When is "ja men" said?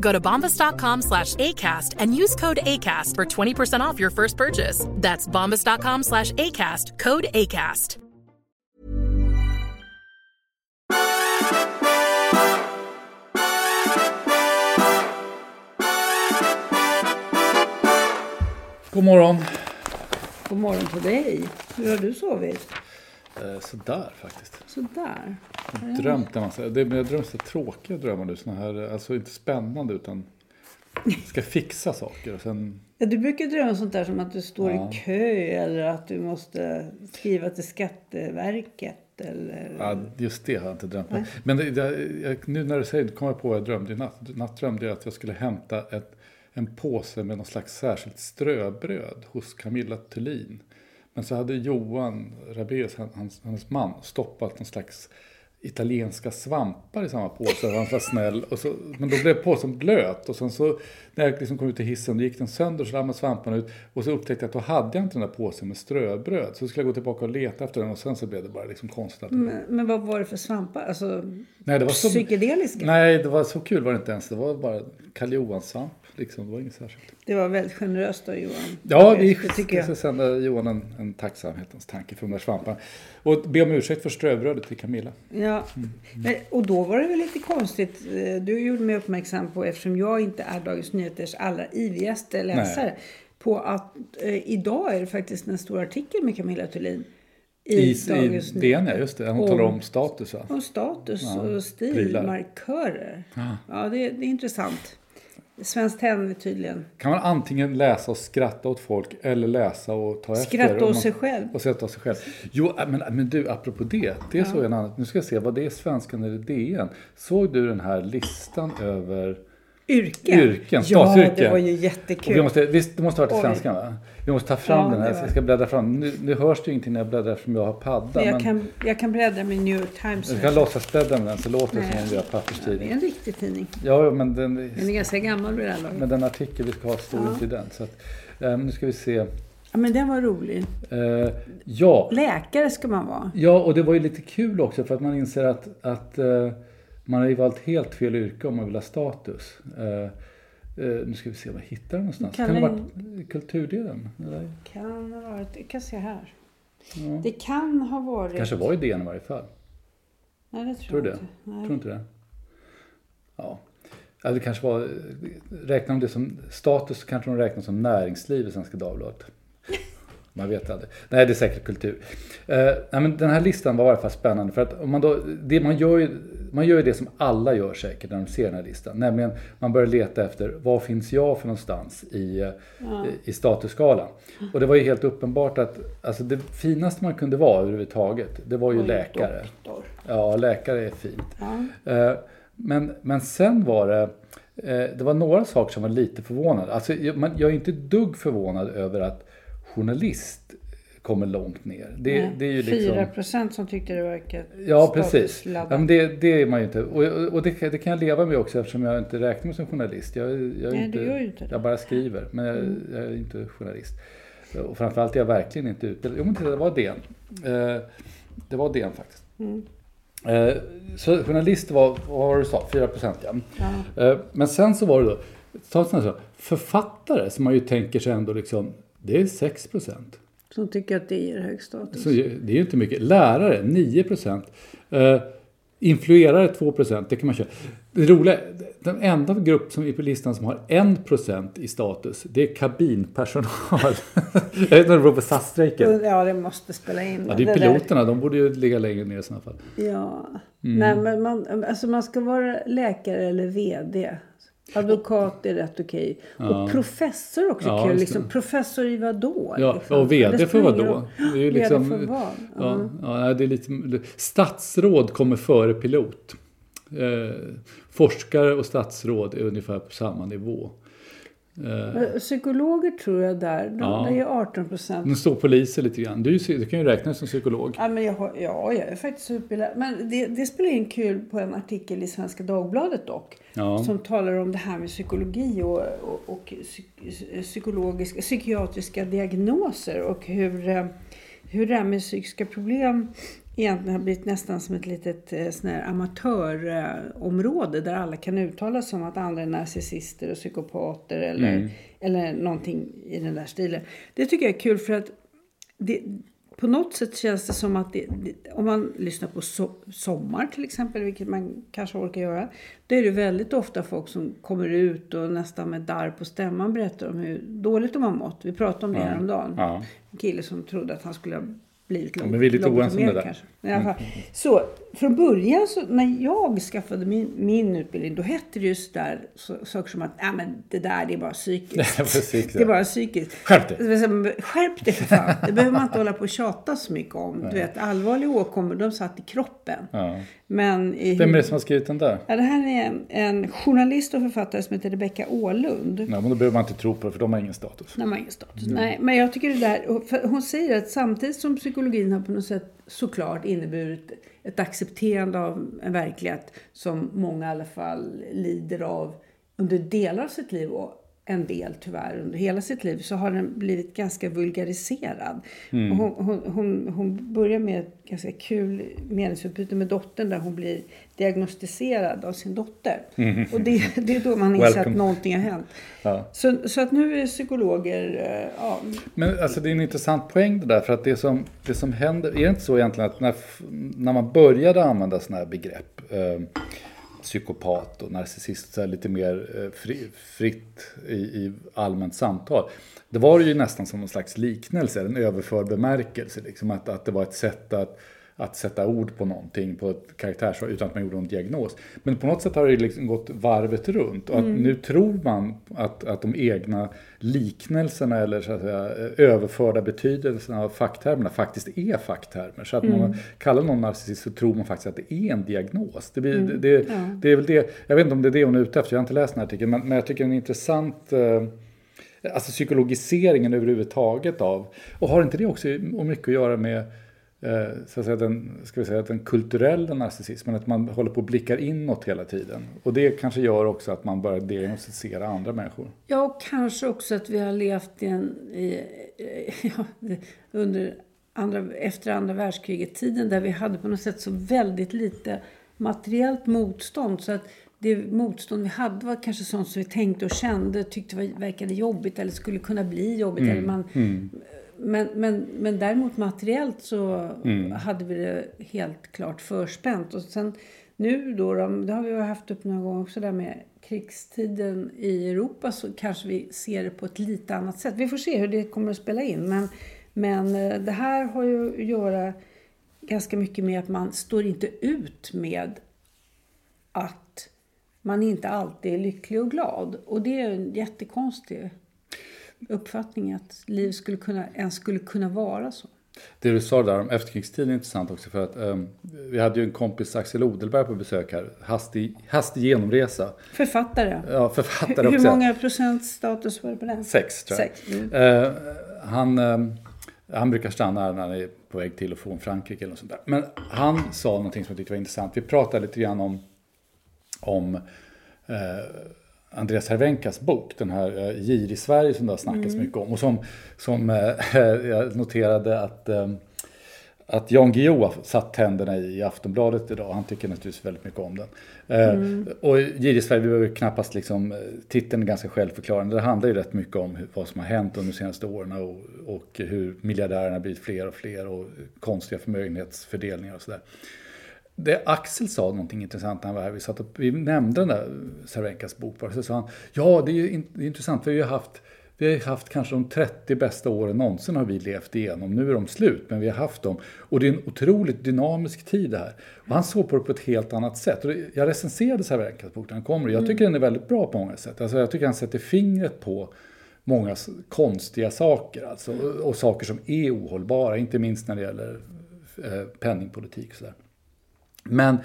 85.30-86.34, 133.84-134.34, 139.72-139.92, 205.46-205.86, 277.78-278.04, 339.90-340.94, 346.00-346.30, 378.58-379.38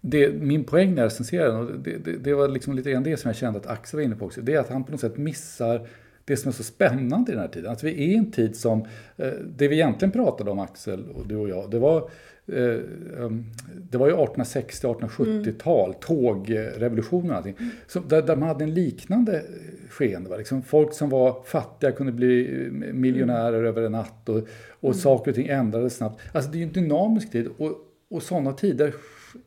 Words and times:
det, 0.00 0.32
min 0.32 0.64
poäng 0.64 0.94
när 0.94 1.02
jag 1.02 1.06
recenserade 1.06 1.72
den, 1.72 1.82
det, 1.82 1.98
det, 2.04 2.16
det, 2.16 2.34
var 2.34 2.48
liksom 2.48 2.74
lite 2.74 2.90
grann 2.90 3.02
det 3.02 3.16
som 3.16 3.28
jag 3.28 3.36
kände 3.36 3.58
att 3.58 3.66
Axel 3.66 3.98
var 3.98 4.04
inne 4.04 4.16
på 4.16 4.24
också, 4.24 4.40
det 4.40 4.54
är 4.54 4.60
att 4.60 4.68
han 4.68 4.84
på 4.84 4.92
något 4.92 5.00
sätt 5.00 5.16
missar 5.16 5.88
det 6.24 6.36
som 6.36 6.48
är 6.48 6.52
så 6.52 6.62
spännande 6.62 7.32
i 7.32 7.34
den 7.34 7.42
här 7.42 7.48
tiden. 7.48 7.72
Att 7.72 7.84
vi 7.84 7.90
är 7.90 8.08
i 8.08 8.16
en 8.16 8.30
tid 8.30 8.56
som, 8.56 8.84
eh, 9.16 9.32
det 9.56 9.68
vi 9.68 9.74
egentligen 9.74 10.12
pratade 10.12 10.50
om 10.50 10.58
Axel 10.58 11.04
och 11.14 11.26
du 11.26 11.36
och 11.36 11.48
jag, 11.48 11.70
det 11.70 11.78
var 11.78 12.10
eh, 12.46 12.78
um, 13.16 13.44
det 13.90 13.98
var 13.98 14.08
ju 14.08 14.14
1860-1870-tal, 14.14 15.88
mm. 15.88 16.00
tågrevolutionen 16.00 17.30
och 17.30 17.36
allting. 17.36 17.56
Så 17.86 18.00
där, 18.00 18.22
där 18.22 18.36
man 18.36 18.48
hade 18.48 18.64
en 18.64 18.74
liknande 18.74 19.42
skeende. 19.88 20.38
Liksom 20.38 20.62
folk 20.62 20.92
som 20.92 21.08
var 21.10 21.42
fattiga 21.44 21.92
kunde 21.92 22.12
bli 22.12 22.68
miljonärer 22.92 23.58
mm. 23.58 23.66
över 23.66 23.82
en 23.82 23.92
natt 23.92 24.28
och, 24.28 24.36
och 24.80 24.90
mm. 24.90 24.94
saker 24.94 25.30
och 25.30 25.34
ting 25.34 25.48
ändrades 25.48 25.96
snabbt. 25.96 26.20
Alltså 26.32 26.50
det 26.50 26.56
är 26.56 26.60
ju 26.60 26.66
en 26.66 26.72
dynamisk 26.72 27.32
tid 27.32 27.48
och, 27.58 27.87
och 28.10 28.22
sådana 28.22 28.52
tider 28.52 28.94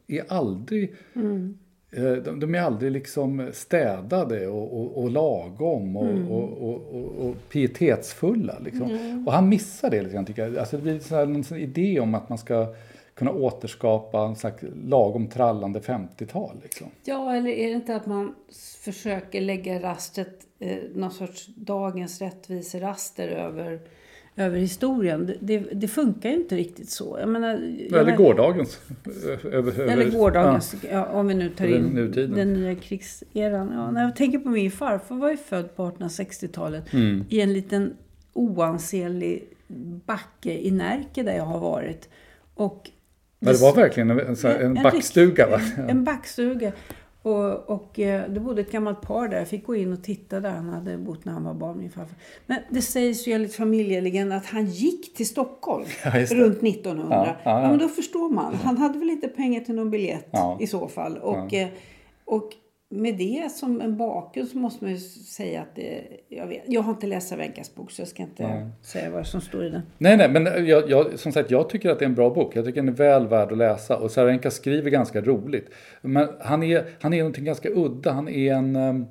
är 0.08 0.24
aldrig 0.28 0.96
mm. 1.16 1.58
Eh, 1.94 2.14
de, 2.14 2.40
de, 2.40 2.56
är 2.56 2.62
aldrig 2.62 2.92
liksom 2.92 3.50
städade 3.54 4.48
och, 4.48 4.82
och, 4.82 5.04
och 5.04 5.12
lagom 5.12 5.98
och, 5.98 6.06
mm. 6.06 6.28
och, 6.28 7.36
pietetsfulla. 7.50 8.60
Liksom. 8.60 8.92
Mm. 8.92 9.28
Och 9.28 9.34
han 9.34 9.50
missar 9.50 9.90
det 9.90 10.02
lite 10.02 10.14
grann 10.14 10.26
tycker 10.26 10.48
jag. 10.48 10.58
Alltså 10.58 10.76
det 10.78 10.84
blir 10.84 11.00
så 11.00 11.16
en 11.16 11.44
sån 11.44 11.58
idé 11.58 12.00
om 12.00 12.16
att 12.16 12.30
man 12.30 12.38
ska 12.38 12.76
kunna 13.14 13.32
återskapa 13.32 14.26
en 14.26 14.36
slags 14.36 14.64
lagom 14.86 15.28
trallande 15.28 15.80
50-tal. 15.80 16.60
Liksom. 16.64 16.88
Ja, 17.04 17.36
eller 17.36 17.50
är 17.50 17.68
det 17.68 17.74
inte 17.74 17.96
att 17.96 18.06
man 18.06 18.36
försöker 18.84 19.42
lägga 19.42 19.82
rastret, 19.82 20.48
eh, 20.60 20.78
någon 20.96 21.12
sorts 21.12 21.48
dagens 21.56 22.22
rättviseraster 22.22 23.28
över 23.28 23.80
över 24.36 24.58
historien. 24.58 25.34
Det, 25.40 25.58
det, 25.58 25.88
funkar 25.88 26.30
ju 26.30 26.36
inte 26.36 26.56
riktigt 26.56 26.90
så. 26.90 27.18
Jag 27.20 27.30
menar, 27.30 27.76
jag 27.90 28.00
eller 28.02 28.16
gårdagens. 28.16 28.80
Över, 29.44 29.80
eller 29.80 30.12
gårdagens, 30.12 30.76
ja. 30.82 30.90
Ja, 30.92 31.06
om 31.06 31.28
vi 31.28 31.34
nu 31.34 31.50
tar 31.50 31.66
in 31.66 31.84
nutiden. 31.84 32.36
den 32.36 32.54
nya 32.54 32.76
krigseran. 32.76 33.72
Ja, 33.74 33.92
när 33.92 34.04
jag 34.04 34.16
tänker 34.16 34.40
på 34.40 34.50
min 34.50 34.72
farfar 34.72 35.16
var 35.16 35.32
ju 35.32 35.38
född 35.38 35.76
på 35.76 35.92
1860-talet 35.92 36.94
mm. 36.94 37.26
i 37.30 37.42
en 37.42 37.54
liten 37.54 37.94
oansenlig 38.34 39.44
backe 40.06 40.54
i 40.54 40.72
Närke 40.72 41.24
där 41.24 41.36
jag 41.36 41.46
har 41.46 41.60
varit. 41.60 42.10
Och 42.54 42.90
det, 43.40 43.52
det 43.52 43.62
var 43.62 43.76
verkligen 43.76 44.10
en, 44.10 44.20
en, 44.20 44.78
en 44.78 44.84
backstuga 44.84 45.48
va? 45.48 45.62
En, 45.78 45.90
en 45.90 46.04
backstuga. 46.04 46.72
Och, 47.24 47.70
och 47.70 48.00
eh, 48.00 48.30
det 48.30 48.40
bodde 48.40 48.62
ett 48.62 48.72
gammalt 48.72 49.02
par 49.02 49.28
där. 49.28 49.38
Jag 49.38 49.48
fick 49.48 49.66
gå 49.66 49.76
in 49.76 49.94
och 49.94 50.04
titta 50.04 50.40
där 50.40 50.50
han 50.50 50.70
hade 50.70 50.98
bott 50.98 51.26
när 51.26 51.34
han 51.34 51.44
var 51.44 51.54
barn, 51.54 51.78
min 51.78 51.92
farfar. 51.92 52.16
Men 52.46 52.60
det 52.70 52.82
sägs 52.82 53.28
ju 53.28 53.34
enligt 53.34 53.56
familjelegenden 53.56 54.38
att 54.38 54.46
han 54.46 54.66
gick 54.66 55.14
till 55.14 55.28
Stockholm 55.28 55.86
ja, 56.04 56.12
runt 56.12 56.64
1900. 56.64 57.16
Ja, 57.16 57.36
ja, 57.44 57.62
ja. 57.62 57.70
men 57.70 57.80
då 57.80 57.88
förstår 57.88 58.30
man. 58.30 58.56
Han 58.56 58.78
hade 58.78 59.00
väl 59.00 59.10
inte 59.10 59.28
pengar 59.28 59.62
till 59.62 59.76
någon 59.76 59.92
biljett 59.92 60.34
i 60.60 60.68
så 60.68 60.88
fall. 60.88 61.18
Och, 61.18 61.54
eh, 61.54 61.68
och 62.26 62.52
med 62.92 63.18
det 63.18 63.52
som 63.52 63.82
en 63.82 63.98
bakgrund 63.98 64.50
så 64.50 64.58
måste 64.58 64.84
man 64.84 64.94
ju 64.94 65.00
säga 65.00 65.62
att 65.62 65.76
det, 65.76 66.04
jag, 66.30 66.48
vet, 66.48 66.64
jag 66.68 66.82
har 66.82 66.92
inte 66.92 67.08
läst 67.08 67.30
Cervenkas 67.30 67.76
bok 67.76 67.92
så 67.92 68.02
jag 68.02 68.08
ska 68.08 68.24
inte 68.24 68.48
nej. 68.48 68.66
säga 68.82 69.10
vad 69.10 69.28
som 69.28 69.42
står 69.42 69.66
i 69.66 69.70
den. 69.70 69.82
Nej, 69.98 70.18
nej, 70.18 70.30
men 70.30 70.66
jag, 70.68 70.90
jag, 70.90 71.20
som 71.20 71.32
sagt 71.32 71.52
jag 71.52 71.70
tycker 71.70 71.90
att 71.90 72.00
det 72.00 72.06
är 72.06 72.10
en 72.10 72.16
bra 72.16 72.30
bok. 72.30 72.56
Jag 72.56 72.66
tycker 72.66 72.82
den 72.82 72.90
är 72.90 72.98
väl 72.98 73.28
värd 73.28 73.52
att 73.52 73.58
läsa 73.58 73.98
och 73.98 74.12
Cervenka 74.12 74.52
skriver 74.52 74.90
ganska 74.90 75.22
roligt. 75.22 75.70
Men 76.02 76.30
han 76.40 76.64
är, 76.64 76.86
han 77.02 77.14
är 77.14 77.18
någonting 77.18 77.46
ganska 77.46 77.70
udda. 77.70 78.12
Han 78.12 78.30
är 78.30 78.54
en 78.54 78.76
um, 78.76 79.08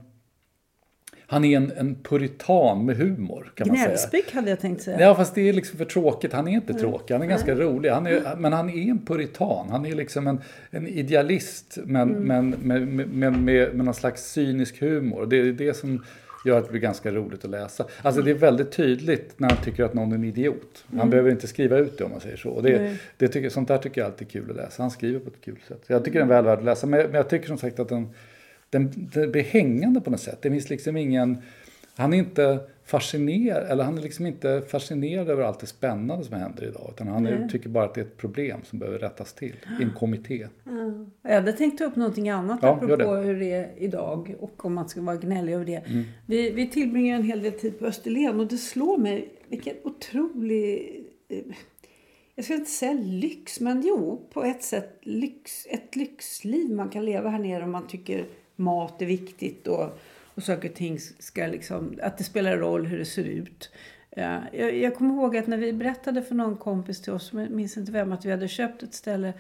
han 1.31 1.45
är 1.45 1.57
en, 1.57 1.73
en 1.77 1.95
puritan 2.03 2.85
med 2.85 2.97
humor. 2.97 3.53
kan 3.55 3.69
Gnällspik 3.69 4.25
man 4.25 4.31
säga. 4.31 4.41
hade 4.41 4.51
jag 4.51 4.61
tänkt 4.61 4.83
säga. 4.83 5.01
Ja, 5.01 5.15
fast 5.15 5.35
det 5.35 5.49
är 5.49 5.53
liksom 5.53 5.79
för 5.79 5.85
tråkigt. 5.85 6.33
Han 6.33 6.49
är 6.49 6.53
inte 6.53 6.73
mm. 6.73 6.83
tråkig, 6.83 7.15
han 7.15 7.23
är 7.23 7.27
ganska 7.27 7.55
rolig. 7.55 7.91
Han 7.91 8.07
är, 8.07 8.37
men 8.37 8.53
han 8.53 8.71
är 8.71 8.91
en 8.91 9.05
puritan. 9.05 9.71
Han 9.71 9.87
är 9.87 9.95
liksom 9.95 10.27
en, 10.27 10.41
en 10.71 10.87
idealist 10.87 11.79
men, 11.85 12.11
mm. 12.11 12.23
men 12.23 12.51
med, 12.51 12.89
med, 12.89 13.09
med, 13.09 13.43
med, 13.43 13.77
någon 13.77 13.95
slags 13.95 14.33
cynisk 14.33 14.81
humor. 14.81 15.27
Det 15.27 15.37
är 15.37 15.53
det 15.53 15.75
som 15.75 16.05
gör 16.45 16.59
att 16.59 16.65
det 16.65 16.71
blir 16.71 16.81
ganska 16.81 17.11
roligt 17.11 17.45
att 17.45 17.51
läsa. 17.51 17.85
Alltså 18.03 18.23
det 18.23 18.31
är 18.31 18.35
väldigt 18.35 18.73
tydligt 18.73 19.35
när 19.37 19.49
han 19.49 19.65
tycker 19.65 19.85
att 19.85 19.95
någon 19.95 20.13
är 20.13 20.17
en 20.17 20.25
idiot. 20.25 20.85
Han 20.87 20.99
mm. 20.99 21.11
behöver 21.11 21.31
inte 21.31 21.47
skriva 21.47 21.79
ut 21.79 21.99
det 21.99 22.05
om 22.05 22.11
man 22.11 22.21
säger 22.21 22.37
så. 22.37 22.51
Och 22.51 22.63
det, 22.63 22.97
det 23.17 23.29
tycker, 23.29 23.49
sånt 23.49 23.69
där 23.69 23.79
tycker 23.79 24.01
jag 24.01 24.11
alltid 24.11 24.27
är 24.27 24.31
kul 24.31 24.51
att 24.51 24.57
läsa. 24.57 24.83
Han 24.83 24.91
skriver 24.91 25.21
på 25.21 25.29
ett 25.29 25.45
kul 25.45 25.59
sätt. 25.69 25.83
Jag 25.87 26.05
tycker 26.05 26.19
den 26.19 26.31
är 26.31 26.35
väl 26.35 26.45
värd 26.45 26.59
att 26.59 26.65
läsa. 26.65 26.87
Men, 26.87 27.07
men 27.07 27.15
jag 27.15 27.29
tycker 27.29 27.47
som 27.47 27.59
sagt 27.59 27.81
att 27.81 27.89
den 27.89 28.09
den, 28.71 29.09
den 29.15 29.33
blir 29.33 29.43
hängande 29.43 30.00
på 30.00 30.11
något 30.11 30.21
sätt. 30.21 30.39
Det 30.43 30.50
finns 30.50 30.71
liksom 30.71 30.97
ingen... 30.97 31.39
Han 31.95 32.12
är 32.12 32.19
inte 32.19 32.61
fascinerad, 32.91 33.71
eller 33.71 33.85
han 33.85 33.99
är 33.99 34.03
liksom 34.03 34.27
inte 34.27 34.62
fascinerad 34.69 35.31
över 35.31 35.43
allt 35.43 35.61
det 35.61 35.67
spännande 35.67 36.25
som 36.25 36.37
händer 36.37 36.65
idag. 36.65 36.91
Utan 36.95 37.09
han 37.09 37.27
är, 37.27 37.49
tycker 37.49 37.69
bara 37.69 37.85
att 37.85 37.95
det 37.95 38.00
är 38.00 38.05
ett 38.05 38.17
problem 38.17 38.61
som 38.65 38.79
behöver 38.79 38.99
rättas 38.99 39.35
till 39.35 39.57
i 39.81 39.83
en 39.83 39.93
kommitté. 39.99 40.47
Mm. 40.67 41.11
Jag 41.23 41.35
hade 41.35 41.53
tänkt 41.53 41.79
ta 41.79 41.85
upp 41.85 41.97
någonting 41.97 42.29
annat 42.29 42.59
ja, 42.62 42.69
apropå 42.69 43.15
det. 43.15 43.21
hur 43.21 43.41
det 43.41 43.53
är 43.53 43.71
idag 43.77 44.35
och 44.41 44.65
om 44.65 44.75
man 44.75 44.89
ska 44.89 45.00
vara 45.00 45.17
gnällig 45.17 45.55
över 45.55 45.65
det. 45.65 45.77
Mm. 45.77 46.05
Vi, 46.27 46.50
vi 46.50 46.69
tillbringar 46.69 47.17
en 47.17 47.23
hel 47.23 47.43
del 47.43 47.53
tid 47.53 47.79
på 47.79 47.87
Österlen 47.87 48.41
och 48.41 48.47
det 48.47 48.59
slår 48.59 48.99
mig 48.99 49.29
vilken 49.49 49.75
otrolig 49.85 51.00
eh, 51.29 51.39
jag 52.35 52.45
ska 52.45 52.55
inte 52.55 52.71
säga 52.71 52.93
lyx, 52.93 53.61
men 53.61 53.83
jo, 53.87 54.29
på 54.33 54.43
ett 54.43 54.62
sätt 54.62 54.99
lyx, 55.03 55.67
ett 55.71 55.97
lyxliv 55.97 56.71
man 56.71 56.89
kan 56.89 57.05
leva 57.05 57.31
här 57.31 57.39
nere 57.39 57.65
om 57.65 57.71
man 57.71 57.87
tycker 57.87 58.27
mat 58.61 59.02
är 59.02 59.07
viktigt 59.07 59.67
och, 59.67 59.99
och 60.35 60.43
saker 60.43 60.69
och 60.69 60.75
ting 60.75 60.99
ska 61.19 61.47
liksom, 61.47 61.99
att 62.02 62.19
det 62.19 62.25
spelar 62.25 62.57
roll 62.57 62.87
hur 62.87 62.99
det 62.99 63.05
ser 63.05 63.25
ut. 63.25 63.71
Eh, 64.11 64.38
jag, 64.52 64.76
jag 64.76 64.95
kommer 64.95 65.14
ihåg 65.14 65.37
att 65.37 65.47
när 65.47 65.57
vi 65.57 65.73
berättade 65.73 66.23
för 66.23 66.35
någon 66.35 66.57
kompis 66.57 67.02
till 67.02 67.12
oss, 67.12 67.31
jag 67.33 67.50
minns 67.50 67.76
inte 67.76 67.93
vem, 67.93 68.12
att 68.12 68.25
vi 68.25 68.31
hade 68.31 68.49
köpt 68.49 68.83
ett 68.83 68.95
ställe 68.95 69.33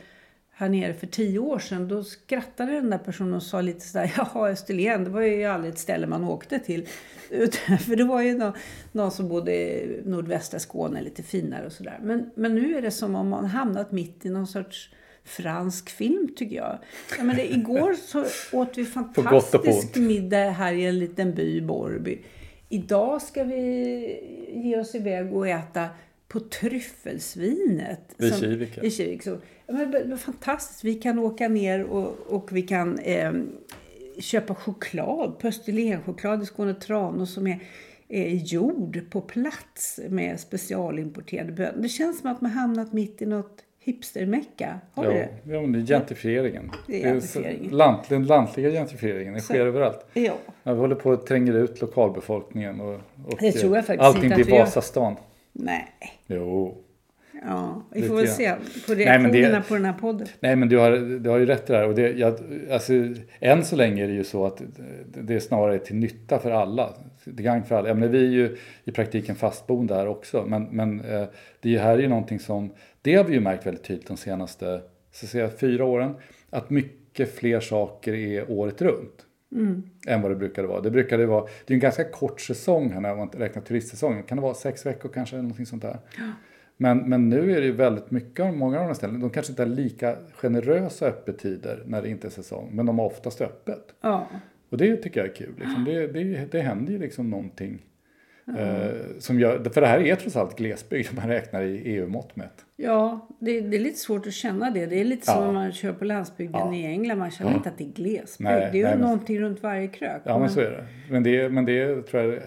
här 0.60 0.68
nere 0.68 0.94
för 0.94 1.06
tio 1.06 1.38
år 1.38 1.58
sedan. 1.58 1.88
Då 1.88 2.04
skrattade 2.04 2.72
den 2.72 2.90
där 2.90 2.98
personen 2.98 3.34
och 3.34 3.42
sa 3.42 3.60
lite 3.60 3.80
sådär, 3.80 4.12
jaha 4.16 4.48
Österlen, 4.50 5.04
det 5.04 5.10
var 5.10 5.20
ju 5.20 5.44
aldrig 5.44 5.72
ett 5.72 5.78
ställe 5.78 6.06
man 6.06 6.24
åkte 6.24 6.58
till. 6.58 6.86
för 7.86 7.96
det 7.96 8.04
var 8.04 8.22
ju 8.22 8.38
någon, 8.38 8.52
någon 8.92 9.10
som 9.10 9.28
bodde 9.28 9.52
i 9.52 10.02
nordvästra 10.04 10.60
Skåne, 10.60 11.02
lite 11.02 11.22
finare 11.22 11.66
och 11.66 11.72
sådär. 11.72 11.98
Men, 12.02 12.30
men 12.34 12.54
nu 12.54 12.76
är 12.76 12.82
det 12.82 12.90
som 12.90 13.14
om 13.14 13.28
man 13.28 13.44
hamnat 13.44 13.92
mitt 13.92 14.26
i 14.26 14.28
någon 14.28 14.46
sorts 14.46 14.90
fransk 15.24 15.90
film 15.90 16.28
tycker 16.36 16.56
jag. 16.56 16.78
jag 17.16 17.26
menar, 17.26 17.40
igår 17.40 17.94
så 17.94 18.24
åt 18.56 18.78
vi 18.78 18.84
fantastisk 18.84 19.96
middag 19.96 20.50
här 20.50 20.72
i 20.72 20.84
en 20.84 20.98
liten 20.98 21.34
by, 21.34 21.60
Borby. 21.60 22.18
Idag 22.68 23.22
ska 23.22 23.44
vi 23.44 24.60
ge 24.64 24.80
oss 24.80 24.94
iväg 24.94 25.36
och 25.36 25.48
äta 25.48 25.88
på 26.28 26.40
tryffelsvinet. 26.40 28.14
I 28.18 28.30
Kivik. 28.30 28.78
I 28.82 28.90
Kivik. 28.90 29.22
Så, 29.22 29.30
ja, 29.66 29.74
men 29.74 29.90
det 29.90 30.04
var 30.04 30.16
fantastiskt. 30.16 30.84
Vi 30.84 30.94
kan 30.94 31.18
åka 31.18 31.48
ner 31.48 31.84
och, 31.84 32.16
och 32.26 32.52
vi 32.52 32.62
kan 32.62 32.98
eh, 32.98 33.32
köpa 34.18 34.54
choklad, 34.54 35.38
på 35.38 35.48
Österlenchoklad 35.48 36.42
i 36.42 36.46
Skåne 36.46 36.74
Tranås 36.74 37.34
som 37.34 37.46
är 37.46 37.60
eh, 38.08 38.44
gjord 38.44 39.00
på 39.10 39.20
plats 39.20 40.00
med 40.08 40.40
specialimporterade 40.40 41.52
bönor. 41.52 41.82
Det 41.82 41.88
känns 41.88 42.20
som 42.20 42.30
att 42.30 42.40
man 42.40 42.50
hamnat 42.50 42.92
mitt 42.92 43.22
i 43.22 43.26
något 43.26 43.64
hipstermecka? 43.80 44.80
Har 44.94 45.04
ja, 45.04 45.10
det? 45.10 45.28
ja, 45.44 45.60
men 45.60 45.72
det 45.72 45.78
är 45.78 45.86
gentrifieringen. 45.86 46.70
Det 46.86 47.02
är 47.02 47.12
gentrifieringen. 47.12 47.76
Lant, 47.76 48.08
den 48.08 48.24
lantliga 48.26 48.70
gentrifieringen, 48.70 49.32
den 49.32 49.42
sker 49.42 49.66
överallt. 49.66 50.06
Ja. 50.12 50.34
ja. 50.62 50.72
Vi 50.72 50.80
håller 50.80 50.94
på 50.94 51.12
att 51.12 51.26
tränga 51.26 51.52
ut 51.52 51.80
lokalbefolkningen 51.80 52.80
och, 52.80 52.94
och 53.26 53.38
det 53.40 53.52
tror 53.52 53.76
jag 53.76 53.86
faktiskt 53.86 54.06
allting 54.06 54.34
blir 54.34 54.50
Vasastan. 54.50 55.16
Nej. 55.52 55.88
Jo. 56.26 56.84
Ja, 57.46 57.82
vi 57.90 58.02
får 58.02 58.14
väl 58.14 58.28
se 58.28 58.54
på 58.86 58.94
reaktionerna 58.94 59.58
det, 59.58 59.64
på 59.68 59.74
den 59.74 59.84
här 59.84 59.92
podden. 59.92 60.28
Nej, 60.40 60.56
men 60.56 60.68
du 60.68 60.78
har, 60.78 61.18
du 61.20 61.30
har 61.30 61.38
ju 61.38 61.46
rätt 61.46 61.70
i 61.70 61.72
det 61.72 61.78
här. 61.78 61.88
Och 61.88 61.94
det, 61.94 62.10
jag, 62.10 62.34
alltså, 62.70 62.92
än 63.40 63.64
så 63.64 63.76
länge 63.76 64.04
är 64.04 64.08
det 64.08 64.14
ju 64.14 64.24
så 64.24 64.46
att 64.46 64.62
det 65.14 65.40
snarare 65.40 65.74
är 65.74 65.78
till 65.78 65.96
nytta 65.96 66.38
för 66.38 66.50
alla. 66.50 66.94
Till 67.24 67.34
gagn 67.34 67.64
för 67.64 67.74
alla. 67.74 67.88
Ja, 67.88 67.94
men 67.94 68.10
vi 68.10 68.26
är 68.26 68.30
ju 68.30 68.56
i 68.84 68.92
praktiken 68.92 69.36
fastboende 69.36 69.94
här 69.94 70.06
också. 70.06 70.44
Men, 70.46 70.64
men 70.64 71.00
eh, 71.00 71.24
det 71.60 71.78
här 71.78 71.98
är 71.98 72.02
ju 72.02 72.08
någonting 72.08 72.38
som, 72.38 72.72
det 73.02 73.14
har 73.14 73.24
vi 73.24 73.34
ju 73.34 73.40
märkt 73.40 73.66
väldigt 73.66 73.84
tydligt 73.84 74.06
de 74.06 74.16
senaste 74.16 74.80
så 75.12 75.26
att 75.26 75.30
säga, 75.30 75.50
fyra 75.50 75.84
åren. 75.84 76.14
Att 76.50 76.70
mycket 76.70 77.34
fler 77.34 77.60
saker 77.60 78.14
är 78.14 78.50
året 78.50 78.82
runt. 78.82 79.26
Mm. 79.52 79.82
Än 80.06 80.22
vad 80.22 80.30
det 80.30 80.36
brukade 80.36 80.68
vara. 80.68 80.80
Det 80.80 80.90
brukade 80.90 81.26
vara, 81.26 81.44
det 81.66 81.72
är 81.72 81.74
en 81.74 81.80
ganska 81.80 82.04
kort 82.04 82.40
säsong 82.40 82.90
här 82.90 83.00
när 83.00 83.16
man 83.16 83.28
räknar 83.28 83.62
turistsäsongen. 83.62 84.22
Kan 84.22 84.36
det 84.36 84.42
vara 84.42 84.54
sex 84.54 84.86
veckor 84.86 85.08
kanske? 85.08 85.36
Någonting 85.36 85.66
sånt 85.66 85.82
där. 85.82 85.98
Ja. 86.18 86.32
Men, 86.76 86.98
men 86.98 87.28
nu 87.28 87.56
är 87.56 87.60
det 87.60 87.66
ju 87.66 87.72
väldigt 87.72 88.10
mycket 88.10 88.54
många 88.54 88.76
av 88.76 88.82
de 88.82 88.86
här 88.86 88.94
ställena, 88.94 89.18
de 89.18 89.30
kanske 89.30 89.52
inte 89.52 89.62
har 89.62 89.68
lika 89.68 90.16
generösa 90.34 91.06
öppettider 91.06 91.82
när 91.86 92.02
det 92.02 92.08
inte 92.08 92.26
är 92.28 92.30
säsong, 92.30 92.70
men 92.72 92.86
de 92.86 92.98
har 92.98 93.06
oftast 93.06 93.40
öppet. 93.40 93.94
Ja. 94.00 94.28
Och 94.70 94.78
det 94.78 94.96
tycker 94.96 95.20
jag 95.20 95.30
är 95.30 95.34
kul. 95.34 95.54
Liksom. 95.58 95.84
Det, 95.84 96.06
det, 96.06 96.52
det 96.52 96.60
händer 96.60 96.92
ju 96.92 96.98
liksom 96.98 97.30
någonting. 97.30 97.82
Mm. 98.58 99.20
som 99.20 99.40
gör, 99.40 99.70
för 99.70 99.80
det 99.80 99.86
här 99.86 100.00
är 100.00 100.16
trots 100.16 100.36
allt 100.36 100.58
glesbygd 100.58 101.08
om 101.10 101.16
man 101.16 101.28
räknar 101.28 101.62
i 101.62 101.76
EU-mått 101.76 102.36
mätt. 102.36 102.64
Ja, 102.76 103.28
det, 103.38 103.60
det, 103.60 103.76
är 103.76 103.80
lite 103.80 103.98
svårt 103.98 104.26
att 104.26 104.32
känna 104.32 104.70
det. 104.70 104.86
Det 104.86 105.00
är 105.00 105.04
lite 105.04 105.22
ja. 105.26 105.32
som 105.32 105.44
när 105.44 105.52
man 105.52 105.72
kör 105.72 105.92
på 105.92 106.04
landsbygden 106.04 106.60
ja. 106.60 106.74
i 106.74 106.86
England. 106.86 107.18
Man 107.18 107.30
känner 107.30 107.50
ja. 107.50 107.56
inte 107.56 107.68
att 107.68 107.78
det 107.78 107.84
är 107.84 107.92
glesbygd. 107.92 108.50
Nej, 108.50 108.68
det 108.72 108.78
är 108.78 108.82
ju 108.82 108.84
nej, 108.84 108.98
någonting 108.98 109.36
men... 109.36 109.44
runt 109.44 109.62
varje 109.62 109.88
krök. 109.88 110.22
Ja, 110.24 110.38
men 110.38 110.50
så 110.50 110.60
är 110.60 110.70
det. 110.70 110.86
Men 111.10 111.22
det, 111.22 111.48
men 111.48 111.64
det 111.64 112.02
tror 112.02 112.22
jag 112.22 112.42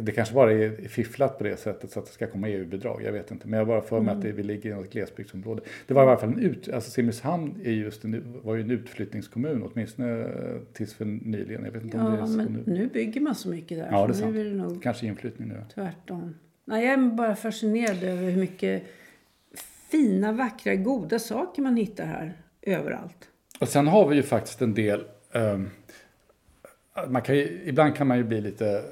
det 0.00 0.12
kanske 0.12 0.34
bara 0.34 0.52
är 0.52 0.88
fifflat 0.88 1.38
på 1.38 1.44
det 1.44 1.56
sättet 1.56 1.90
så 1.90 2.00
att 2.00 2.06
det 2.06 2.12
ska 2.12 2.26
komma 2.26 2.48
EU-bidrag. 2.48 3.02
Jag 3.02 3.12
vet 3.12 3.30
inte. 3.30 3.48
Men 3.48 3.58
jag 3.58 3.66
bara 3.66 3.80
för 3.80 4.00
mig 4.00 4.14
mm. 4.14 4.30
att 4.30 4.36
vi 4.38 4.42
ligger 4.42 4.70
i 4.70 4.74
något 4.74 4.92
glesbygdsområde. 4.92 5.62
Det 5.86 5.94
var 5.94 6.02
i 6.04 6.06
alla 6.06 6.16
fall 6.16 6.28
en 6.28 6.38
ut... 6.38 6.68
Alltså 6.68 6.90
Simrishamn 6.90 7.60
är 7.64 7.70
just 7.70 8.04
en, 8.04 8.40
var 8.42 8.54
ju 8.54 8.60
en 8.60 8.70
utflyttningskommun 8.70 9.70
åtminstone 9.72 10.28
tills 10.72 10.94
för 10.94 11.04
nyligen. 11.04 11.64
Jag 11.64 11.72
vet 11.72 11.82
inte 11.82 11.96
ja, 11.96 12.06
om 12.06 12.12
det 12.12 12.18
är 12.18 12.26
men 12.26 12.64
nu. 12.66 12.72
nu 12.72 12.86
bygger 12.86 13.20
man 13.20 13.34
så 13.34 13.48
mycket 13.48 13.78
där. 13.78 13.88
Ja, 13.90 14.06
det 14.06 14.12
är 14.12 14.14
sant. 14.14 14.34
Nu 14.34 14.40
är 14.40 14.44
det 14.44 14.56
nog 14.56 14.82
kanske 14.82 15.06
inflyttning 15.06 15.48
nu. 15.48 15.62
Tvärtom. 15.74 16.34
Nej, 16.64 16.84
jag 16.84 16.92
är 16.92 17.10
bara 17.10 17.36
fascinerad 17.36 18.04
över 18.04 18.30
hur 18.30 18.40
mycket 18.40 18.82
fina, 19.90 20.32
vackra, 20.32 20.74
goda 20.74 21.18
saker 21.18 21.62
man 21.62 21.76
hittar 21.76 22.06
här 22.06 22.32
överallt. 22.62 23.28
Och 23.60 23.68
sen 23.68 23.86
har 23.86 24.08
vi 24.08 24.16
ju 24.16 24.22
faktiskt 24.22 24.62
en 24.62 24.74
del 24.74 25.04
um, 25.32 25.70
man 27.08 27.22
kan 27.22 27.36
ju, 27.36 27.60
ibland 27.64 27.96
kan 27.96 28.06
man 28.06 28.16
ju 28.16 28.24
bli 28.24 28.40
lite 28.40 28.84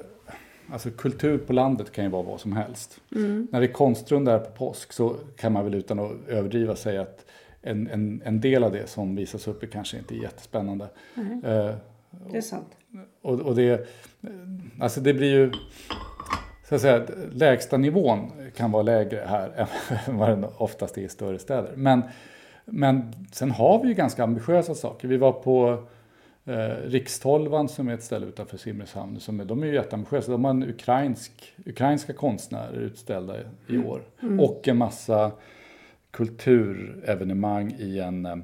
Alltså 0.71 0.89
kultur 0.89 1.37
på 1.37 1.53
landet 1.53 1.91
kan 1.91 2.03
ju 2.03 2.09
vara 2.09 2.23
vad 2.23 2.39
som 2.39 2.53
helst. 2.53 3.01
Mm. 3.15 3.47
När 3.51 3.59
det 3.59 3.65
är 3.65 3.73
konstrunda 3.73 4.31
här 4.31 4.39
på 4.39 4.51
påsk 4.51 4.93
så 4.93 5.15
kan 5.35 5.53
man 5.53 5.63
väl 5.63 5.73
utan 5.73 5.99
att 5.99 6.11
överdriva 6.27 6.75
säga 6.75 7.01
att 7.01 7.25
en, 7.61 7.87
en, 7.87 8.21
en 8.25 8.41
del 8.41 8.63
av 8.63 8.71
det 8.71 8.87
som 8.89 9.15
visas 9.15 9.47
upp 9.47 9.63
är 9.63 9.67
kanske 9.67 9.97
inte 9.97 10.15
jättespännande. 10.15 10.87
Mm. 11.15 11.45
Uh, 11.45 11.75
det 12.31 12.37
är 12.37 12.41
sant. 12.41 12.77
Och, 13.21 13.39
och 13.39 13.55
det, 13.55 13.87
alltså 14.79 15.01
det 15.01 15.13
blir 15.13 15.31
ju, 15.31 15.51
så 16.69 16.75
att 16.75 16.81
säga, 16.81 17.05
lägsta 17.31 17.77
nivån 17.77 18.31
kan 18.55 18.71
vara 18.71 18.83
lägre 18.83 19.25
här 19.27 19.67
än 20.05 20.17
vad 20.17 20.29
den 20.29 20.45
oftast 20.57 20.97
är 20.97 21.01
i 21.01 21.09
större 21.09 21.39
städer. 21.39 21.71
Men, 21.75 22.01
men 22.65 23.13
sen 23.31 23.51
har 23.51 23.81
vi 23.81 23.87
ju 23.87 23.93
ganska 23.93 24.23
ambitiösa 24.23 24.75
saker. 24.75 25.07
Vi 25.07 25.17
var 25.17 25.31
på 25.31 25.83
Eh, 26.47 26.89
Rikstolvan 26.89 27.69
som 27.69 27.87
är 27.87 27.93
ett 27.93 28.03
ställe 28.03 28.25
utanför 28.25 28.57
Simrishamn, 28.57 29.19
som 29.19 29.39
är, 29.39 29.45
de 29.45 29.63
är 29.63 29.67
ju 29.67 29.73
jätteambitiösa. 29.73 30.31
De 30.31 30.45
har 30.45 30.51
en 30.51 30.63
ukrainsk, 30.63 31.53
ukrainska 31.65 32.13
konstnärer 32.13 32.79
utställda 32.79 33.35
i 33.67 33.75
mm. 33.75 33.87
år. 33.87 34.01
Mm. 34.21 34.39
Och 34.39 34.67
en 34.67 34.77
massa 34.77 35.31
kulturevenemang 36.11 37.75
i 37.79 37.99
en, 37.99 38.25
eh, 38.25 38.35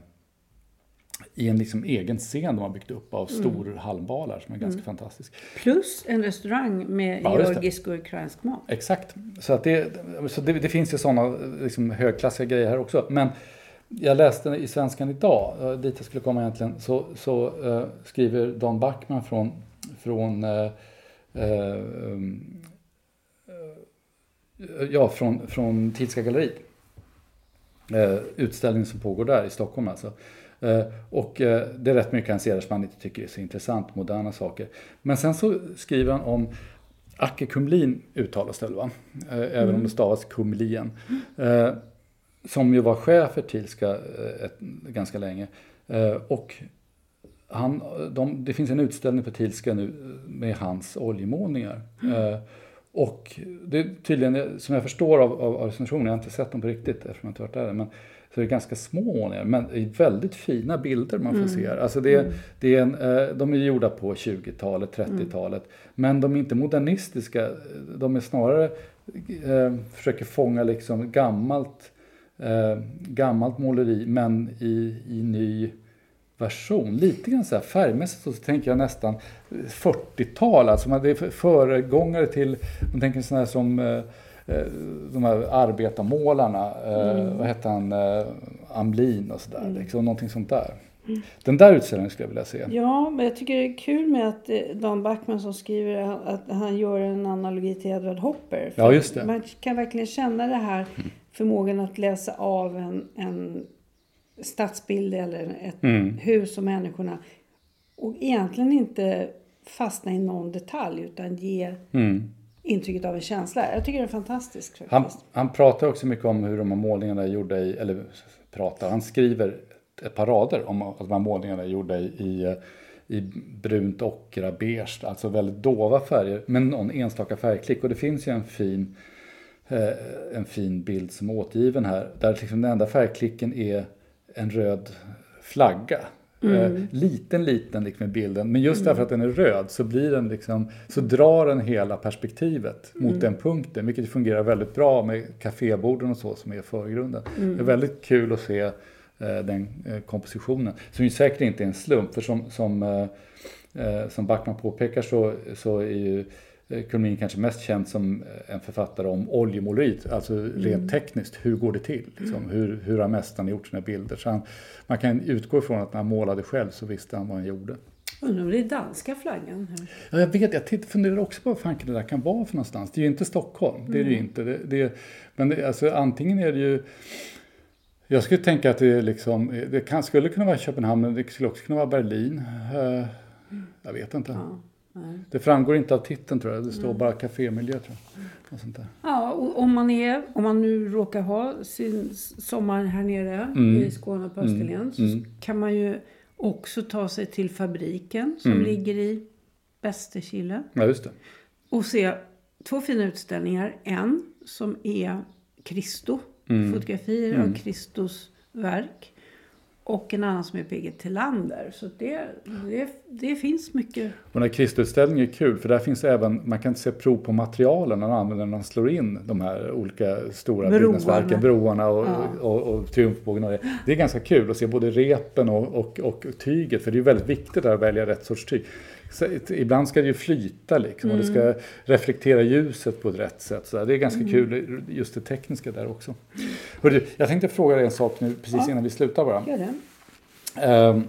i 1.36 1.50
en 1.50 1.58
liksom 1.58 1.84
egen 1.84 2.18
scen 2.18 2.56
de 2.56 2.62
har 2.62 2.70
byggt 2.70 2.92
upp 2.92 3.14
av 3.14 3.30
mm. 3.32 3.42
stor 3.42 3.76
halmbalar 3.76 4.40
som 4.40 4.56
är 4.56 4.60
ganska 4.60 4.82
mm. 4.82 4.86
fantastisk. 4.86 5.34
Plus 5.56 6.04
en 6.08 6.24
restaurang 6.24 6.86
med 6.96 7.22
ja, 7.24 7.40
georgisk 7.40 7.88
och 7.88 7.94
ukrainsk 7.94 8.44
mat. 8.44 8.62
Exakt. 8.68 9.16
Så, 9.40 9.54
att 9.54 9.64
det, 9.64 9.94
så 10.28 10.42
det, 10.42 10.54
det 10.54 10.70
finns 10.70 10.94
ju 10.94 10.98
sådana 10.98 11.38
liksom, 11.62 11.92
högklassiga 11.92 12.46
grejer 12.46 12.70
här 12.70 12.78
också. 12.78 13.08
Men 13.10 13.30
jag 14.00 14.18
läste 14.18 14.50
i 14.50 14.68
Svenskan 14.68 15.10
idag, 15.10 15.56
eh, 15.62 15.80
dit 15.80 15.94
jag 15.98 16.06
skulle 16.06 16.22
komma 16.22 16.42
egentligen, 16.42 16.80
så, 16.80 17.06
så 17.16 17.60
uh, 17.60 17.86
skriver 18.04 18.48
Dan 18.48 18.80
Backman 18.80 19.24
från, 19.24 19.52
från, 20.00 20.44
uh, 20.44 20.72
uh, 21.36 22.38
ja, 24.90 25.10
från, 25.10 25.48
från 25.48 25.92
Tidska 25.92 26.22
galleriet. 26.22 26.56
utställningen 28.36 28.86
som 28.86 29.00
pågår 29.00 29.26
där 29.26 29.46
i 29.46 29.50
Stockholm 29.50 29.88
alltså. 29.88 30.12
och 31.10 31.34
det 31.36 31.88
är 31.88 31.94
rätt 31.94 32.12
mycket 32.12 32.30
han 32.30 32.40
ser 32.40 32.60
som 32.60 32.76
man 32.76 32.84
inte 32.84 33.02
tycker 33.02 33.24
är 33.24 33.28
så 33.28 33.42
intressant, 33.42 33.96
moderna 33.96 34.32
saker. 34.32 34.68
Men 35.02 35.18
sen 35.18 35.34
så 35.34 35.60
skriver 35.76 36.12
han 36.12 36.22
om 36.22 36.48
Acke 37.18 37.46
Kumlin 37.46 38.02
uttalas 38.14 38.60
det 38.60 38.68
va? 38.68 38.90
Även 39.30 39.64
mm. 39.64 39.76
om 39.76 39.84
det 39.84 39.90
stavas 39.90 40.26
Kumlien 40.26 40.92
som 42.46 42.74
ju 42.74 42.80
var 42.80 42.96
chef 42.96 43.34
för 43.34 43.42
Tilska 43.42 43.90
eh, 43.90 44.46
ett, 44.46 44.60
ganska 44.88 45.18
länge. 45.18 45.48
Eh, 45.88 46.16
och 46.28 46.56
han, 47.48 47.82
de, 48.12 48.46
det 48.46 48.54
finns 48.54 48.70
en 48.70 48.80
utställning 48.80 49.24
på 49.24 49.32
Tilska 49.32 49.74
nu 49.74 49.94
med 50.28 50.56
hans 50.56 50.98
oljemålningar. 50.98 51.82
Mm. 52.04 52.40
Och 52.92 53.40
det 53.66 53.80
är 53.80 53.90
tydligen, 54.04 54.60
som 54.60 54.76
jag 54.76 54.84
förstår 54.84 55.20
av, 55.20 55.42
av, 55.42 55.56
av 55.56 55.66
recensionen, 55.66 56.06
jag 56.06 56.14
har 56.14 56.18
inte 56.18 56.30
sett 56.30 56.52
dem 56.52 56.62
på 56.62 56.68
riktigt 56.68 57.06
eftersom 57.06 57.20
jag 57.22 57.30
inte 57.30 57.42
varit 57.42 57.54
där, 57.54 57.74
men 57.74 57.88
så 58.34 58.40
det 58.40 58.46
är 58.46 58.50
ganska 58.50 58.76
små 58.76 59.02
målningar, 59.02 59.44
men 59.44 59.92
väldigt 59.98 60.36
fina 60.36 60.78
bilder 60.78 61.18
man 61.18 61.32
får 61.32 61.40
mm. 61.40 61.50
se. 61.50 61.68
Alltså 61.68 62.02
det, 62.02 62.16
mm. 62.16 62.32
det 62.60 62.76
är 62.76 62.82
en, 62.82 63.38
de 63.38 63.54
är 63.54 63.58
gjorda 63.58 63.90
på 63.90 64.14
20-talet, 64.14 64.98
30-talet, 64.98 65.64
mm. 65.64 65.74
men 65.96 66.22
de 66.22 66.36
är 66.36 66.40
inte 66.40 66.56
modernistiska. 66.56 67.50
De 67.96 68.16
är 68.16 68.20
snarare, 68.20 68.64
eh, 69.44 69.76
försöker 69.94 70.26
fånga 70.26 70.64
liksom 70.64 71.12
gammalt 71.12 71.92
eh, 72.42 72.78
gammalt 73.00 73.58
måleri 73.58 74.06
men 74.06 74.50
i, 74.60 74.96
i 75.10 75.24
ny 75.24 75.72
version. 76.42 76.98
Lite 76.98 77.32
grann 77.32 77.46
så 77.46 77.56
här 77.56 77.62
färgmässigt 77.62 78.24
så 78.24 78.32
tänker 78.32 78.72
jag 78.72 78.78
nästan 78.78 79.16
40-tal, 79.50 80.70
alltså 80.70 81.00
det 81.00 81.10
är 81.10 81.30
föregångare 81.30 82.28
till, 82.28 82.58
man 82.92 83.02
tänker 83.02 83.22
sådana 83.22 83.46
här 83.46 83.52
som 83.52 83.80
eh, 83.80 83.98
eh, 84.56 84.66
de 85.14 85.24
här 85.24 85.36
arbetarmålarna, 85.52 86.74
eh, 86.86 87.20
mm. 87.20 87.38
vad 87.38 87.48
hette 87.48 87.70
han, 87.70 87.92
eh, 87.92 88.26
Amblin 88.74 89.32
och 89.32 89.42
sådär, 89.42 89.62
mm. 89.62 89.78
liksom, 89.78 90.06
någonting 90.06 90.30
sånt 90.30 90.50
där. 90.50 90.74
Mm. 91.08 91.22
Den 91.44 91.58
där 91.58 91.76
utställningen 91.76 92.10
skulle 92.10 92.24
jag 92.24 92.30
vilja 92.30 92.46
se. 92.46 92.66
Ja, 92.70 93.10
men 93.10 93.26
jag 93.26 93.36
tycker 93.36 93.56
det 93.56 93.66
är 93.66 93.78
kul 93.78 94.08
med 94.08 94.28
att 94.28 94.50
eh, 94.50 94.60
Dan 94.76 95.04
Backman 95.04 95.40
som 95.40 95.54
skriver 95.54 96.20
att 96.26 96.42
han 96.50 96.78
gör 96.78 97.00
en 97.00 97.26
analogi 97.26 97.76
till 97.76 97.92
Edward 97.92 98.20
Hopper. 98.20 98.74
ja, 98.76 98.94
just 98.94 99.14
det. 99.14 99.26
Man 99.26 99.42
kan 99.60 99.76
verkligen 99.76 100.08
känna 100.08 100.48
det 100.48 100.56
här 100.56 100.86
mm 100.96 101.12
förmågan 101.32 101.80
att 101.80 101.98
läsa 101.98 102.34
av 102.34 102.78
en, 102.78 103.08
en 103.16 103.68
stadsbild 104.42 105.14
eller 105.14 105.58
ett 105.62 105.84
mm. 105.84 106.18
hus 106.18 106.58
och 106.58 106.64
människorna. 106.64 107.18
Och 107.96 108.16
egentligen 108.20 108.72
inte 108.72 109.30
fastna 109.66 110.12
i 110.12 110.20
någon 110.20 110.52
detalj 110.52 111.02
utan 111.02 111.36
ge 111.36 111.76
mm. 111.92 112.32
intrycket 112.64 113.06
av 113.06 113.16
en 113.16 113.22
känsla. 113.22 113.74
Jag 113.74 113.86
tycker 113.86 114.00
det 114.00 114.06
är 114.06 114.08
fantastiskt. 114.08 114.82
Han, 114.90 115.06
han 115.32 115.54
pratar 115.54 115.88
också 115.88 116.08
mycket 116.08 116.26
om 116.26 116.44
hur 116.44 116.58
de 116.58 116.72
här 116.72 116.78
målningarna 116.78 117.24
är 117.24 117.28
gjorda 117.28 117.60
i, 117.60 117.78
eller 117.78 118.04
pratar, 118.52 118.90
han 118.90 119.02
skriver 119.02 119.60
ett 120.04 120.16
par 120.16 120.26
rader 120.26 120.70
om 120.70 120.82
att 120.82 120.98
de 120.98 121.12
här 121.12 121.20
målningarna 121.20 121.64
är 121.64 121.68
gjorda 121.68 122.00
i, 122.00 122.06
i 122.06 122.56
i 123.12 123.22
brunt, 123.62 124.02
ockra, 124.02 124.52
beige, 124.52 125.04
alltså 125.04 125.30
väldigt 125.30 125.64
dova 125.64 126.00
färger, 126.00 126.44
men 126.46 126.68
någon 126.68 126.92
enstaka 126.92 127.38
färgklick. 127.38 127.84
Och 127.84 127.90
det 127.90 127.96
finns 127.96 128.28
ju 128.28 128.32
en 128.32 128.44
fin 128.44 128.96
en 130.34 130.46
fin 130.46 130.84
bild 130.84 131.12
som 131.12 131.30
är 131.30 131.34
återgiven 131.34 131.86
här. 131.86 132.08
Där 132.20 132.38
liksom 132.42 132.62
den 132.62 132.72
enda 132.72 132.86
färgklicken 132.86 133.54
är 133.54 133.86
en 134.36 134.50
röd 134.50 134.90
flagga. 135.42 136.00
Mm. 136.44 136.56
Eh, 136.56 136.82
liten, 136.92 137.46
liten 137.46 137.84
liksom 137.84 138.06
i 138.06 138.10
bilden. 138.10 138.52
Men 138.52 138.62
just 138.62 138.82
mm. 138.82 138.88
därför 138.88 139.04
att 139.04 139.10
den 139.10 139.22
är 139.22 139.28
röd 139.28 139.72
så, 139.72 139.84
blir 139.84 140.12
den 140.12 140.28
liksom, 140.28 140.70
så 140.88 141.02
drar 141.02 141.46
den 141.46 141.60
hela 141.60 141.98
perspektivet 141.98 142.92
mot 142.96 143.10
mm. 143.10 143.20
den 143.20 143.36
punkten. 143.36 143.86
Vilket 143.86 144.10
fungerar 144.10 144.44
väldigt 144.44 144.74
bra 144.74 145.04
med 145.04 145.40
kaféborden 145.40 146.12
och 146.12 146.18
så 146.18 146.36
som 146.36 146.52
är 146.52 146.60
i 146.60 146.62
förgrunden. 146.62 147.24
Mm. 147.38 147.58
Det 147.58 147.64
är 147.64 147.66
väldigt 147.66 148.02
kul 148.02 148.34
att 148.34 148.40
se 148.40 148.60
eh, 148.60 148.72
den 149.20 149.68
eh, 149.86 150.00
kompositionen. 150.00 150.74
Som 150.92 151.06
ju 151.06 151.12
säkert 151.12 151.42
inte 151.42 151.64
är 151.64 151.68
en 151.68 151.74
slump. 151.74 152.14
För 152.14 152.22
som, 152.22 152.52
som, 152.52 152.84
eh, 152.84 153.08
eh 153.86 154.10
som 154.10 154.26
Backman 154.26 154.56
påpekar 154.56 155.02
så, 155.02 155.34
så 155.56 155.80
är 155.80 155.86
ju 155.86 156.26
Kulmin 156.90 157.18
kanske 157.18 157.40
mest 157.40 157.62
känd 157.62 157.88
som 157.88 158.24
en 158.48 158.60
författare 158.60 159.08
om 159.08 159.30
oljemåleriet, 159.30 160.12
alltså 160.12 160.44
rent 160.44 160.66
mm. 160.66 160.88
tekniskt, 160.88 161.38
hur 161.42 161.56
går 161.56 161.72
det 161.72 161.80
till? 161.80 162.10
Liksom? 162.18 162.50
Hur, 162.50 162.80
hur 162.86 163.00
har 163.00 163.08
mästaren 163.08 163.50
gjort 163.50 163.68
sina 163.68 163.82
bilder? 163.82 164.16
Så 164.16 164.30
han, 164.30 164.42
man 164.88 164.98
kan 164.98 165.22
utgå 165.22 165.58
ifrån 165.58 165.82
att 165.82 165.94
när 165.94 165.98
han 165.98 166.08
målade 166.08 166.44
själv 166.44 166.70
så 166.70 166.86
visste 166.86 167.18
han 167.18 167.28
vad 167.28 167.38
han 167.38 167.46
gjorde. 167.46 167.76
Undrar 168.22 168.44
om 168.44 168.52
det 168.52 168.60
är 168.60 168.64
danska 168.64 169.16
flaggan? 169.16 169.68
Ja, 170.10 170.20
jag 170.20 170.28
vet, 170.28 170.54
jag 170.54 170.86
funderar 170.86 171.20
också 171.20 171.42
på 171.42 171.50
vad 171.50 171.60
fan 171.60 171.76
det 171.86 171.94
där 171.94 172.04
kan 172.04 172.22
vara 172.22 172.46
för 172.46 172.56
någonstans. 172.56 172.92
Det 172.92 173.02
är 173.02 173.04
ju 173.04 173.08
inte 173.08 173.26
Stockholm, 173.26 173.92
det 173.92 174.00
är 174.00 174.04
det 174.04 174.10
ju 174.10 174.18
inte. 174.18 174.44
Det, 174.44 174.58
det, 174.66 174.94
men 175.36 175.50
det, 175.50 175.68
alltså, 175.68 175.90
antingen 175.90 176.40
är 176.40 176.52
det 176.52 176.60
ju 176.60 176.84
jag 178.08 178.24
skulle 178.24 178.44
tänka 178.44 178.70
att 178.70 178.78
det, 178.78 179.02
liksom, 179.02 179.48
det 179.72 179.88
kan, 179.88 180.04
skulle 180.04 180.30
kunna 180.30 180.46
vara 180.46 180.58
Köpenhamn, 180.58 181.02
men 181.02 181.14
det 181.14 181.32
skulle 181.32 181.50
också 181.50 181.66
kunna 181.66 181.76
vara 181.76 181.88
Berlin. 181.88 182.44
Uh, 182.76 183.06
jag 183.82 183.94
vet 183.94 184.14
inte. 184.14 184.32
Ja. 184.32 184.60
Det 185.32 185.40
framgår 185.40 185.76
inte 185.76 185.94
av 185.96 186.00
titeln 186.06 186.40
tror 186.40 186.54
jag. 186.54 186.64
Det 186.66 186.72
står 186.72 186.94
bara 186.94 187.12
kafémiljö 187.12 187.80
tror 187.80 187.98
jag. 188.16 188.26
Och 188.54 188.60
sånt 188.60 188.76
där. 188.76 188.86
Ja, 189.02 189.32
och 189.32 189.60
om 189.60 189.74
man, 189.74 189.90
är, 189.90 190.24
om 190.34 190.44
man 190.44 190.62
nu 190.62 190.90
råkar 190.90 191.22
ha 191.22 191.64
sin 191.64 192.10
sommar 192.38 192.84
här 192.86 193.04
nere 193.04 193.42
Mm. 193.44 193.76
i 193.84 193.92
Skåne 193.92 194.30
på 194.30 194.42
Österlen 194.42 194.92
så 194.94 195.02
kan 195.40 195.60
man 195.60 195.76
ju 195.76 196.00
också 196.38 196.82
ta 196.82 197.10
sig 197.10 197.26
till 197.26 197.50
fabriken 197.50 198.36
som 198.40 198.52
Mm. 198.52 198.64
ligger 198.64 198.96
i 198.96 199.28
Västerkille 199.82 200.64
Ja, 200.74 200.86
just 200.86 201.04
det. 201.04 201.10
och 201.70 201.86
se 201.86 202.14
två 202.64 202.82
fina 202.82 203.04
utställningar. 203.04 203.76
En 203.84 204.24
som 204.46 204.78
är 204.84 205.18
Kristo, 205.64 206.20
Mm. 206.50 206.74
fotografier 206.74 207.40
av 207.40 207.54
Kristus 207.54 208.30
verk. 208.52 209.14
Och 209.84 210.14
en 210.14 210.24
annan 210.24 210.44
som 210.44 210.60
är 210.60 210.64
P.G. 210.64 210.92
Tillander. 210.98 211.72
Så 211.74 211.90
det, 211.98 212.22
det, 212.68 212.88
det 213.10 213.36
finns 213.36 213.74
mycket. 213.74 214.12
Och 214.24 214.32
den 214.34 214.42
här 214.42 214.50
Kristutställningen 214.50 215.30
är 215.30 215.34
kul 215.34 215.58
för 215.58 215.70
där 215.70 215.80
finns 215.80 216.04
även, 216.04 216.42
man 216.50 216.60
kan 216.60 216.76
se 216.76 216.92
prov 216.92 217.18
på 217.18 217.32
materialen 217.32 218.00
när 218.00 218.08
man 218.08 218.18
använder 218.20 218.46
när 218.46 218.52
man 218.52 218.64
slår 218.64 218.90
in 218.90 219.20
de 219.26 219.42
här 219.42 219.72
olika 219.72 220.18
stora 220.32 220.70
Broarna. 220.70 220.80
byggnadsverken, 220.80 221.42
broarna 221.42 221.88
och, 221.88 222.06
Ja. 222.06 222.18
och, 222.42 222.62
och, 222.62 222.74
och 222.80 222.92
triumfbågen. 222.92 223.44
Och 223.44 223.52
det. 223.52 223.60
det 223.86 223.92
är 223.92 223.96
ganska 223.96 224.20
kul 224.20 224.52
att 224.52 224.58
se 224.58 224.68
både 224.68 224.92
repen 224.92 225.50
och, 225.50 225.68
och, 225.76 226.00
och 226.00 226.26
tyget 226.40 226.82
för 226.84 226.92
det 226.92 226.98
är 226.98 227.02
väldigt 227.02 227.30
viktigt 227.30 227.66
att 227.66 227.80
välja 227.80 228.06
rätt 228.06 228.26
sorts 228.26 228.46
tyg. 228.46 228.66
Ibland 229.50 229.88
ska 229.88 230.02
det 230.02 230.08
ju 230.08 230.14
flyta 230.14 230.78
liksom 230.78 231.12
och 231.12 231.18
det 231.18 231.24
ska 231.24 231.54
reflektera 231.86 232.42
ljuset 232.42 233.02
på 233.02 233.10
ett 233.10 233.20
rätt 233.20 233.42
sätt. 233.42 233.68
Så 233.68 233.86
det 233.86 233.94
är 233.94 233.98
ganska 233.98 234.20
kul 234.24 234.82
just 234.90 235.14
det 235.14 235.22
tekniska 235.22 235.72
där 235.72 235.88
också. 235.92 236.14
Hörru, 236.82 237.06
jag 237.18 237.28
tänkte 237.28 237.48
fråga 237.48 237.76
dig 237.76 237.86
en 237.86 237.92
sak 237.92 238.20
nu 238.20 238.36
precis 238.44 238.70
innan 238.70 238.84
vi 238.84 238.90
slutar 238.90 239.26
bara. 239.26 239.44
Gör 239.48 239.58
det. 239.58 239.74
Ehm, 240.62 241.04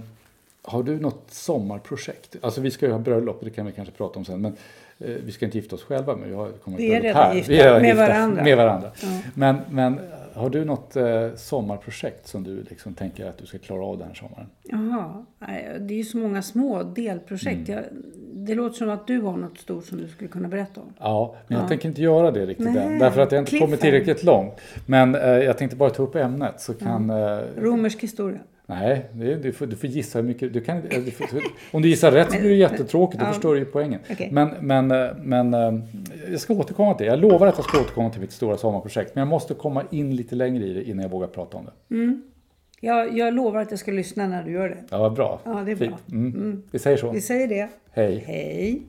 har 0.62 0.82
du 0.82 1.00
något 1.00 1.24
sommarprojekt? 1.30 2.36
Alltså 2.40 2.60
vi 2.60 2.70
ska 2.70 2.86
ju 2.86 2.92
ha 2.92 2.98
bröllop, 2.98 3.40
det 3.44 3.50
kan 3.50 3.66
vi 3.66 3.72
kanske 3.72 3.94
prata 3.94 4.18
om 4.18 4.24
sen. 4.24 4.40
Men 4.40 4.52
eh, 4.98 5.14
vi 5.24 5.32
ska 5.32 5.44
inte 5.44 5.58
gifta 5.58 5.76
oss 5.76 5.82
själva 5.82 6.16
men 6.16 6.34
har 6.34 6.48
kommer 6.48 6.78
Vi 6.78 6.92
är 6.92 7.00
redan 7.00 7.22
här. 7.22 7.34
gifta, 7.34 7.52
Vi 7.52 7.58
är 7.58 7.80
med 7.80 7.88
gifta 7.88 8.08
varandra. 8.08 8.44
Med 8.44 8.56
varandra. 8.56 8.90
Ja. 9.02 9.08
Men, 9.34 9.56
men 9.70 9.98
har 10.34 10.50
du 10.50 10.64
något 10.64 10.96
eh, 10.96 11.34
sommarprojekt 11.36 12.26
som 12.26 12.44
du 12.44 12.62
liksom 12.62 12.94
tänker 12.94 13.26
att 13.26 13.38
du 13.38 13.46
ska 13.46 13.58
klara 13.58 13.84
av 13.84 13.98
den 13.98 14.06
här 14.08 14.14
sommaren? 14.14 14.46
Jaha, 14.62 15.24
det 15.80 15.94
är 15.94 15.98
ju 15.98 16.04
så 16.04 16.18
många 16.18 16.42
små 16.42 16.82
delprojekt. 16.82 17.68
Mm. 17.68 17.82
Jag, 17.82 17.84
det 18.34 18.54
låter 18.54 18.76
som 18.76 18.90
att 18.90 19.06
du 19.06 19.20
har 19.20 19.36
något 19.36 19.58
stort 19.58 19.84
som 19.84 19.98
du 19.98 20.08
skulle 20.08 20.28
kunna 20.30 20.48
berätta 20.48 20.80
om. 20.80 20.92
Ja, 20.98 21.36
men 21.48 21.56
jag 21.56 21.64
Ja. 21.64 21.68
tänker 21.68 21.88
inte 21.88 22.02
göra 22.02 22.30
det 22.30 22.46
riktigt 22.46 22.66
Nej, 22.74 22.86
än. 22.86 22.98
Därför 22.98 23.20
att 23.20 23.32
jag 23.32 23.40
inte 23.42 23.58
kommit 23.58 23.80
cliffhanger. 23.80 23.98
tillräckligt 24.00 24.24
långt. 24.26 24.54
Men 24.86 25.14
eh, 25.14 25.20
jag 25.20 25.58
tänkte 25.58 25.76
bara 25.76 25.90
ta 25.90 26.02
upp 26.02 26.14
ämnet 26.14 26.60
så 26.60 26.74
kan... 26.74 27.10
Eh, 27.10 27.38
Romersk 27.58 28.02
historia. 28.02 28.38
Nej, 28.66 29.06
det 29.12 29.34
du, 29.34 29.52
får, 29.52 29.66
du 29.66 29.76
får 29.76 29.90
gissa 29.90 30.18
hur 30.18 30.26
mycket... 30.26 30.52
Du 30.52 30.60
kan, 30.60 30.76
eh, 30.76 31.00
du 31.04 31.10
får, 31.10 31.26
om 31.70 31.82
du 31.82 31.88
gissar 31.88 32.10
rätt 32.12 32.32
så 32.32 32.38
blir 32.38 32.48
det 32.50 32.56
jättetråkigt, 32.56 33.20
då 33.20 33.26
Ja. 33.26 33.32
förstår 33.32 33.52
du 33.54 33.58
ju 33.60 33.64
poängen. 33.64 34.00
Okej. 34.10 34.28
Men, 34.32 34.50
men, 34.60 34.90
eh, 34.90 35.10
men 35.22 35.54
eh, 35.54 35.74
jag 36.30 36.40
ska 36.40 36.54
återkomma 36.54 36.94
till 36.94 37.06
det. 37.06 37.10
Jag 37.12 37.18
lovar 37.20 37.46
att 37.46 37.56
jag 37.56 37.64
ska 37.64 37.80
återkomma 37.80 38.10
till 38.10 38.20
mitt 38.20 38.32
stora 38.32 38.56
sommarprojekt. 38.56 39.14
Men 39.14 39.20
jag 39.22 39.28
måste 39.28 39.54
komma 39.54 39.84
in 39.90 40.16
lite 40.16 40.34
längre 40.34 40.64
i 40.64 40.72
det 40.72 40.82
innan 40.88 41.02
jag 41.02 41.10
vågar 41.10 41.28
prata 41.28 41.56
om 41.56 41.64
det. 41.64 42.18
Jag, 42.86 43.18
jag 43.18 43.34
lovar 43.34 43.60
att 43.60 43.70
jag 43.70 43.80
ska 43.80 43.90
lyssna 43.92 44.26
när 44.26 44.42
du 44.44 44.50
gör 44.52 44.68
det. 44.68 44.78
Ja, 44.90 44.98
vad 44.98 45.12
bra. 45.14 45.40
Ja, 45.44 45.62
det 45.66 45.72
är 45.72 45.76
bra. 45.76 45.98
Mm. 46.10 46.62
Vi 46.70 46.78
säger 46.78 46.96
så. 46.96 47.10
Vi 47.10 47.20
säger 47.20 47.48
det. 47.48 47.68
Hej. 47.92 48.24
Hej. 48.26 48.82